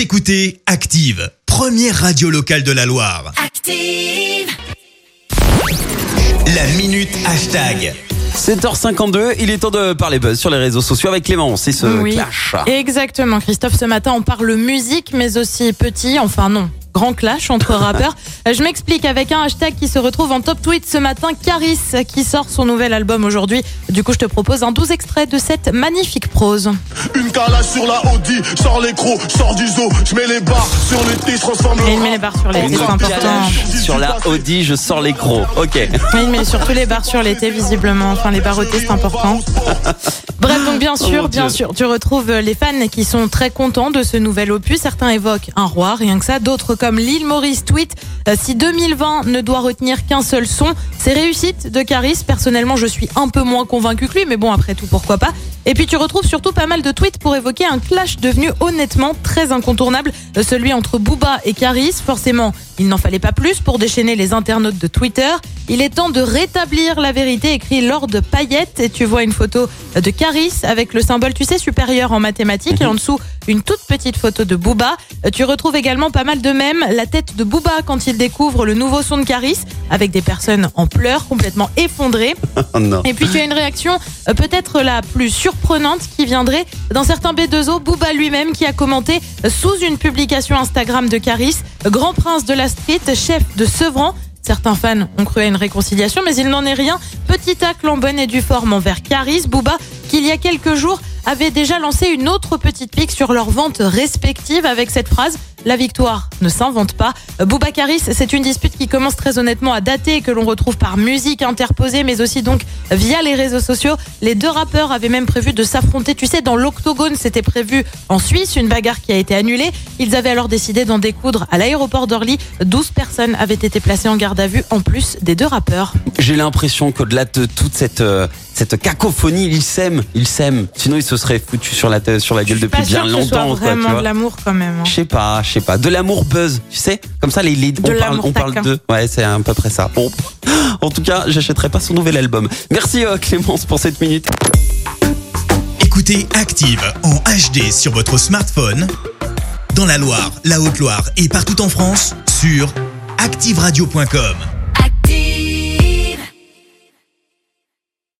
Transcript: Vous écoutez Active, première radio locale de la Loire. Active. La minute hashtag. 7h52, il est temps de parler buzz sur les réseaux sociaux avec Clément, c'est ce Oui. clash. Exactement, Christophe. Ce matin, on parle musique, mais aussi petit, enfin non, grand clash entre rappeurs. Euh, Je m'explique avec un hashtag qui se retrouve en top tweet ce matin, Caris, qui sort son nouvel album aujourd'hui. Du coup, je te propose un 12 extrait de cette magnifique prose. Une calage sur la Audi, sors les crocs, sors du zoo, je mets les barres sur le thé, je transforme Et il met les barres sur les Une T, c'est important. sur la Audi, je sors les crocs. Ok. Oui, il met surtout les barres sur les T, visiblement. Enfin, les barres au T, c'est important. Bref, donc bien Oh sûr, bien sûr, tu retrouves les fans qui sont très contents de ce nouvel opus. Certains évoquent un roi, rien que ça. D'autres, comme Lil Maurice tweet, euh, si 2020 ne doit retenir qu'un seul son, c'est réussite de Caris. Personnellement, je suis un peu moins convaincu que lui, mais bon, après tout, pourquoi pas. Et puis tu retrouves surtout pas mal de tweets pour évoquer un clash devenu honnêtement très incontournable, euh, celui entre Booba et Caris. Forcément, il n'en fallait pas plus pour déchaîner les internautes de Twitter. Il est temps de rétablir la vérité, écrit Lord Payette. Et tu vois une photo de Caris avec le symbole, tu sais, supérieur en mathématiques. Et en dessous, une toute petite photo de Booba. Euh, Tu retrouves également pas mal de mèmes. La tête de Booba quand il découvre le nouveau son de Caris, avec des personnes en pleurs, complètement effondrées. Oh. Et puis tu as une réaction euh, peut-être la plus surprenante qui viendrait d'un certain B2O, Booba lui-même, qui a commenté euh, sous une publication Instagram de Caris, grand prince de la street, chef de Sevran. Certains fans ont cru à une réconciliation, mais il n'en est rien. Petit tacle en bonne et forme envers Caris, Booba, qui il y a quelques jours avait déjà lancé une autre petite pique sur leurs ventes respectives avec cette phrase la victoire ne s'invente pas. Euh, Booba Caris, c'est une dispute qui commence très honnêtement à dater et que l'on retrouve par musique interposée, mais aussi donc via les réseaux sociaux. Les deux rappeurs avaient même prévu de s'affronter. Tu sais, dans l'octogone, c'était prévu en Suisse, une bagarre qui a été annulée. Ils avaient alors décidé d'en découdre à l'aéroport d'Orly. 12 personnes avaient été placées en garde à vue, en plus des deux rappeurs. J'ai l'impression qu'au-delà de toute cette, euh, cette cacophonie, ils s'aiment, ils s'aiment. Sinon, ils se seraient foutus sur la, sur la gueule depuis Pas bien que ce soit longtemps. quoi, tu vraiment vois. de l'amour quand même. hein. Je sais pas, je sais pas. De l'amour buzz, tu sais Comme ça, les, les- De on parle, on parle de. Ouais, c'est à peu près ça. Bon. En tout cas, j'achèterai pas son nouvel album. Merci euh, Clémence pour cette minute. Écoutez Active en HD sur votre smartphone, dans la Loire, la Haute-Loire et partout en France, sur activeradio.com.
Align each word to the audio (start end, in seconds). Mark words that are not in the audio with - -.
Vous 0.00 0.04
écoutez 0.04 0.62
Active, 0.64 1.30
première 1.44 1.94
radio 1.94 2.30
locale 2.30 2.62
de 2.62 2.72
la 2.72 2.86
Loire. 2.86 3.34
Active. 3.44 4.48
La 6.56 6.66
minute 6.78 7.10
hashtag. 7.26 7.94
7h52, 8.34 9.34
il 9.40 9.50
est 9.50 9.58
temps 9.58 9.70
de 9.70 9.92
parler 9.92 10.18
buzz 10.18 10.38
sur 10.40 10.48
les 10.48 10.56
réseaux 10.56 10.80
sociaux 10.80 11.10
avec 11.10 11.24
Clément, 11.24 11.54
c'est 11.58 11.72
ce 11.72 11.84
Oui. 11.86 12.12
clash. 12.14 12.54
Exactement, 12.64 13.40
Christophe. 13.40 13.76
Ce 13.78 13.84
matin, 13.84 14.14
on 14.16 14.22
parle 14.22 14.54
musique, 14.54 15.12
mais 15.12 15.36
aussi 15.36 15.74
petit, 15.74 16.18
enfin 16.18 16.48
non, 16.48 16.70
grand 16.92 17.12
clash 17.14 17.50
entre 17.50 17.74
rappeurs. 17.74 18.16
Euh, 18.48 18.52
Je 18.54 18.62
m'explique 18.62 19.04
avec 19.04 19.32
un 19.32 19.42
hashtag 19.42 19.74
qui 19.76 19.88
se 19.88 19.98
retrouve 19.98 20.32
en 20.32 20.40
top 20.40 20.60
tweet 20.62 20.86
ce 20.88 20.98
matin, 20.98 21.28
Caris, 21.44 21.78
qui 22.08 22.24
sort 22.24 22.46
son 22.48 22.64
nouvel 22.64 22.92
album 22.92 23.24
aujourd'hui. 23.24 23.62
Du 23.88 24.02
coup, 24.04 24.12
je 24.12 24.18
te 24.18 24.24
propose 24.26 24.62
un 24.62 24.72
12 24.72 24.90
extrait 24.90 25.26
de 25.26 25.38
cette 25.38 25.68
magnifique 25.72 26.28
prose. 26.28 26.70
Une 27.14 27.30
calage 27.30 27.64
sur 27.66 27.86
la 27.86 28.00
Audi, 28.12 28.40
sors 28.60 28.80
les 28.80 28.92
crocs, 28.92 29.20
sors 29.28 29.54
du 29.54 29.66
zoo, 29.66 29.88
je 30.04 30.14
mets 30.14 30.26
les 30.26 30.40
barres 30.40 30.68
sur 30.88 31.02
le 31.04 31.14
thé, 31.16 31.32
je 31.32 31.40
transforme 31.40 31.78
Et 31.88 31.92
il 31.94 32.00
met 32.00 32.10
les 32.12 32.18
barres 32.18 32.38
sur 32.38 32.50
les 32.52 32.60
Une 32.60 32.70
T, 32.70 32.76
c'est 32.76 32.82
important. 32.90 33.48
sur 33.82 33.98
la 33.98 34.16
Audi, 34.26 34.64
je 34.64 34.74
sors 34.74 35.00
les 35.00 35.12
crocs. 35.12 35.46
Ok. 35.56 35.78
Oui, 36.14 36.20
il 36.24 36.28
met 36.30 36.44
surtout 36.44 36.72
les 36.72 36.86
barres 36.86 37.04
sur 37.04 37.22
les 37.22 37.36
T, 37.36 37.50
visiblement. 37.50 38.12
Enfin, 38.12 38.30
les 38.30 38.40
barres 38.40 38.58
au 38.58 38.64
T, 38.64 38.78
c'est 38.80 38.90
important. 38.90 39.40
Bref, 40.40 40.64
donc 40.64 40.78
bien 40.78 40.94
Oh 40.98 41.04
sûr, 41.04 41.28
bien 41.28 41.50
sûr, 41.50 41.74
tu 41.74 41.84
retrouves 41.84 42.32
les 42.32 42.54
fans 42.54 42.88
qui 42.90 43.04
sont 43.04 43.28
très 43.28 43.50
contents 43.50 43.90
de 43.90 44.02
ce 44.02 44.16
nouvel 44.16 44.50
opus. 44.52 44.80
Certains 44.80 45.10
évoquent 45.10 45.50
un 45.54 45.66
roi, 45.66 45.94
rien 45.94 46.18
que 46.18 46.24
ça. 46.24 46.38
D'autres, 46.38 46.74
comme 46.74 46.98
Lil 46.98 47.26
Maurice 47.26 47.64
tweet, 47.64 47.94
euh, 48.26 48.34
si 48.40 48.54
2020 48.54 49.26
ne 49.26 49.42
doit 49.42 49.60
retenir 49.60 50.06
qu'un 50.06 50.22
seul 50.22 50.46
son, 50.46 50.72
c'est 50.98 51.12
réussite 51.12 51.70
de 51.70 51.82
Caris. 51.82 52.24
Personnellement, 52.26 52.76
je 52.76 52.86
suis 52.86 53.08
un 53.16 53.28
peu 53.28 53.42
moins 53.42 53.66
convaincu 53.66 54.08
que 54.08 54.14
lui, 54.14 54.24
mais 54.26 54.38
bon, 54.38 54.50
après 54.50 54.74
tout, 54.74 54.86
pourquoi 54.86 55.18
pas. 55.18 55.32
Et 55.66 55.74
puis 55.74 55.86
tu 55.86 55.96
retrouves 55.96 56.24
surtout 56.24 56.52
pas 56.52 56.66
mal 56.66 56.80
de 56.80 56.90
tweets 56.90 57.18
pour 57.18 57.36
évoquer 57.36 57.66
un 57.66 57.78
clash 57.78 58.16
devenu 58.16 58.50
honnêtement 58.60 59.12
très 59.22 59.52
incontournable, 59.52 60.10
euh, 60.38 60.42
celui 60.42 60.72
entre 60.72 60.98
Booba 60.98 61.38
et 61.44 61.52
Caris. 61.52 61.92
Forcément, 62.04 62.54
il 62.80 62.88
n'en 62.88 62.96
fallait 62.96 63.18
pas 63.18 63.32
plus 63.32 63.60
pour 63.60 63.78
déchaîner 63.78 64.16
les 64.16 64.32
internautes 64.32 64.78
de 64.78 64.86
Twitter. 64.86 65.30
Il 65.68 65.82
est 65.82 65.90
temps 65.90 66.08
de 66.08 66.22
rétablir 66.22 66.98
la 66.98 67.12
vérité, 67.12 67.52
écrit 67.52 67.82
Lord 67.82 68.06
Payette. 68.30 68.80
Et 68.80 68.88
tu 68.88 69.04
vois 69.04 69.22
une 69.22 69.32
photo 69.32 69.68
de 69.94 70.10
Caris 70.10 70.52
avec 70.62 70.94
le 70.94 71.02
symbole, 71.02 71.34
tu 71.34 71.44
sais, 71.44 71.58
supérieur 71.58 72.12
en 72.12 72.20
mathématiques. 72.20 72.80
Et 72.80 72.86
en 72.86 72.94
dessous, 72.94 73.20
une 73.48 73.62
toute 73.62 73.80
petite 73.86 74.16
photo 74.16 74.44
de 74.44 74.56
Booba. 74.56 74.96
Euh, 75.26 75.30
Tu 75.30 75.44
retrouves 75.44 75.76
également 75.76 76.10
pas 76.10 76.24
mal 76.24 76.40
de 76.40 76.50
mèmes. 76.52 76.82
La 76.90 77.04
tête 77.04 77.36
de 77.36 77.44
Booba 77.44 77.82
quand 77.84 78.06
il 78.06 78.16
découvre 78.16 78.64
le 78.64 78.72
nouveau 78.72 79.02
son 79.02 79.18
de 79.18 79.24
Caris, 79.24 79.58
avec 79.90 80.10
des 80.10 80.22
personnes 80.22 80.70
en 80.74 80.86
pleurs, 80.86 81.28
complètement 81.28 81.68
effondrées. 81.76 82.34
Oh. 82.72 82.78
Et 83.04 83.14
puis 83.14 83.28
tu 83.28 83.38
as 83.38 83.44
une 83.44 83.52
réaction 83.52 83.98
euh, 84.28 84.34
peut-être 84.34 84.80
la 84.80 85.02
plus 85.02 85.28
surprenante 85.28 86.00
qui 86.16 86.24
viendrait 86.24 86.64
d'un 86.90 87.04
certain 87.04 87.32
B2O, 87.32 87.80
Booba 87.82 88.12
lui-même, 88.12 88.52
qui 88.52 88.64
a 88.64 88.72
commenté 88.72 89.20
euh, 89.44 89.50
sous 89.50 89.76
une 89.78 89.98
publication 89.98 90.56
Instagram 90.56 91.08
de 91.08 91.18
Caris, 91.18 91.56
grand 91.86 92.14
prince 92.14 92.44
de 92.44 92.54
la 92.54 92.68
street, 92.70 93.14
chef 93.14 93.42
de 93.56 93.66
Sevran. 93.66 94.14
Certains 94.42 94.74
fans 94.74 95.08
ont 95.18 95.24
cru 95.24 95.42
à 95.42 95.46
une 95.46 95.56
réconciliation, 95.56 96.22
mais 96.24 96.34
il 96.34 96.48
n'en 96.48 96.64
est 96.64 96.72
rien. 96.72 96.98
Petit 97.28 97.56
tacle 97.56 97.88
en 97.88 97.98
bonne 97.98 98.18
et 98.18 98.40
forme 98.40 98.72
envers 98.72 99.02
Caris, 99.02 99.42
Booba, 99.46 99.76
qui 100.08 100.18
il 100.18 100.26
y 100.26 100.30
a 100.30 100.38
quelques 100.38 100.74
jours 100.74 101.00
avait 101.26 101.50
déjà 101.50 101.78
lancé 101.78 102.06
une 102.06 102.28
autre 102.28 102.56
petite 102.56 102.90
pique 102.90 103.10
sur 103.10 103.32
leurs 103.32 103.50
ventes 103.50 103.80
respectives 103.80 104.64
avec 104.64 104.90
cette 104.90 105.08
phrase 105.08 105.38
la 105.66 105.76
victoire 105.76 106.30
ne 106.40 106.48
s'invente 106.48 106.94
pas. 106.94 107.12
Euh, 107.40 107.44
Booba 107.44 107.70
Caris, 107.70 108.00
c'est 108.00 108.32
une 108.32 108.42
dispute 108.42 108.76
qui 108.76 108.88
commence 108.88 109.16
très 109.16 109.38
honnêtement 109.38 109.72
à 109.72 109.80
dater 109.80 110.16
et 110.16 110.20
que 110.22 110.30
l'on 110.30 110.44
retrouve 110.44 110.76
par 110.76 110.96
musique 110.96 111.42
interposée, 111.42 112.02
mais 112.04 112.20
aussi 112.20 112.42
donc 112.42 112.62
via 112.90 113.22
les 113.22 113.34
réseaux 113.34 113.60
sociaux. 113.60 113.94
Les 114.22 114.34
deux 114.34 114.48
rappeurs 114.48 114.92
avaient 114.92 115.08
même 115.08 115.26
prévu 115.26 115.52
de 115.52 115.62
s'affronter. 115.62 116.14
Tu 116.14 116.26
sais, 116.26 116.42
dans 116.42 116.56
l'octogone, 116.56 117.14
c'était 117.16 117.42
prévu 117.42 117.84
en 118.08 118.18
Suisse, 118.18 118.56
une 118.56 118.68
bagarre 118.68 119.00
qui 119.00 119.12
a 119.12 119.16
été 119.16 119.34
annulée. 119.34 119.70
Ils 119.98 120.16
avaient 120.16 120.30
alors 120.30 120.48
décidé 120.48 120.84
d'en 120.84 120.98
découdre 120.98 121.46
à 121.50 121.58
l'aéroport 121.58 122.06
d'Orly. 122.06 122.38
12 122.64 122.90
personnes 122.92 123.34
avaient 123.36 123.54
été 123.54 123.80
placées 123.80 124.08
en 124.08 124.16
garde 124.16 124.40
à 124.40 124.46
vue, 124.46 124.64
en 124.70 124.80
plus 124.80 125.16
des 125.22 125.34
deux 125.34 125.46
rappeurs. 125.46 125.92
J'ai 126.18 126.36
l'impression 126.36 126.92
qu'au-delà 126.92 127.24
de 127.24 127.46
toute 127.46 127.74
cette, 127.74 128.00
euh, 128.00 128.26
cette 128.54 128.80
cacophonie, 128.80 129.46
ils 129.46 129.62
s'aiment, 129.62 130.02
ils 130.14 130.26
s'aiment. 130.26 130.66
Sinon, 130.74 130.96
ils 130.96 131.02
se 131.02 131.16
seraient 131.16 131.38
foutus 131.44 131.76
sur 131.76 131.88
la, 131.88 132.00
sur 132.18 132.34
la 132.34 132.44
gueule 132.44 132.60
depuis 132.60 132.80
Pas 132.80 132.86
bien 132.86 133.02
que 133.02 133.08
ce 133.08 133.12
soit 133.14 133.20
longtemps. 133.20 133.56
quoi, 133.56 133.56
tu 133.56 133.64
vraiment 133.64 133.90
vois. 133.90 133.98
de 134.00 134.04
l'amour 134.04 134.36
quand 134.44 134.54
même. 134.54 134.76
hein. 134.80 134.84
Je 134.84 134.92
sais 134.92 135.04
pas, 135.04 135.42
je 135.50 135.54
sais 135.54 135.60
pas. 135.60 135.78
De 135.78 135.88
l'amour 135.88 136.24
buzz, 136.24 136.60
tu 136.70 136.76
sais 136.76 137.00
Comme 137.20 137.32
ça, 137.32 137.42
les, 137.42 137.56
les- 137.56 137.72
De 137.72 137.82
on 137.92 137.98
parle, 137.98 138.20
on 138.22 138.32
parle 138.32 138.62
de. 138.62 138.78
Ouais, 138.88 139.08
c'est 139.08 139.24
à 139.24 139.36
peu 139.44 139.52
près 139.54 139.68
ça. 139.70 139.90
Bon. 139.94 140.10
En 140.82 140.88
tout 140.90 141.02
cas, 141.02 141.24
j'achèterai 141.26 141.68
pas 141.68 141.80
son 141.80 141.92
nouvel 141.94 142.16
album. 142.16 142.48
Merci 142.70 143.04
euh, 143.04 143.18
Clémence 143.18 143.66
pour 143.66 143.78
cette 143.80 144.00
minute. 144.00 144.26
Écoutez 145.80 146.26
Active 146.34 146.80
en 147.02 147.16
HD 147.16 147.70
sur 147.72 147.92
votre 147.92 148.16
smartphone, 148.18 148.86
dans 149.74 149.84
la 149.86 149.98
Loire, 149.98 150.30
la 150.44 150.60
Haute-Loire 150.60 151.02
et 151.16 151.28
partout 151.28 151.60
en 151.60 151.68
France, 151.68 152.14
sur 152.40 152.72
activeradio.com. 153.18 154.36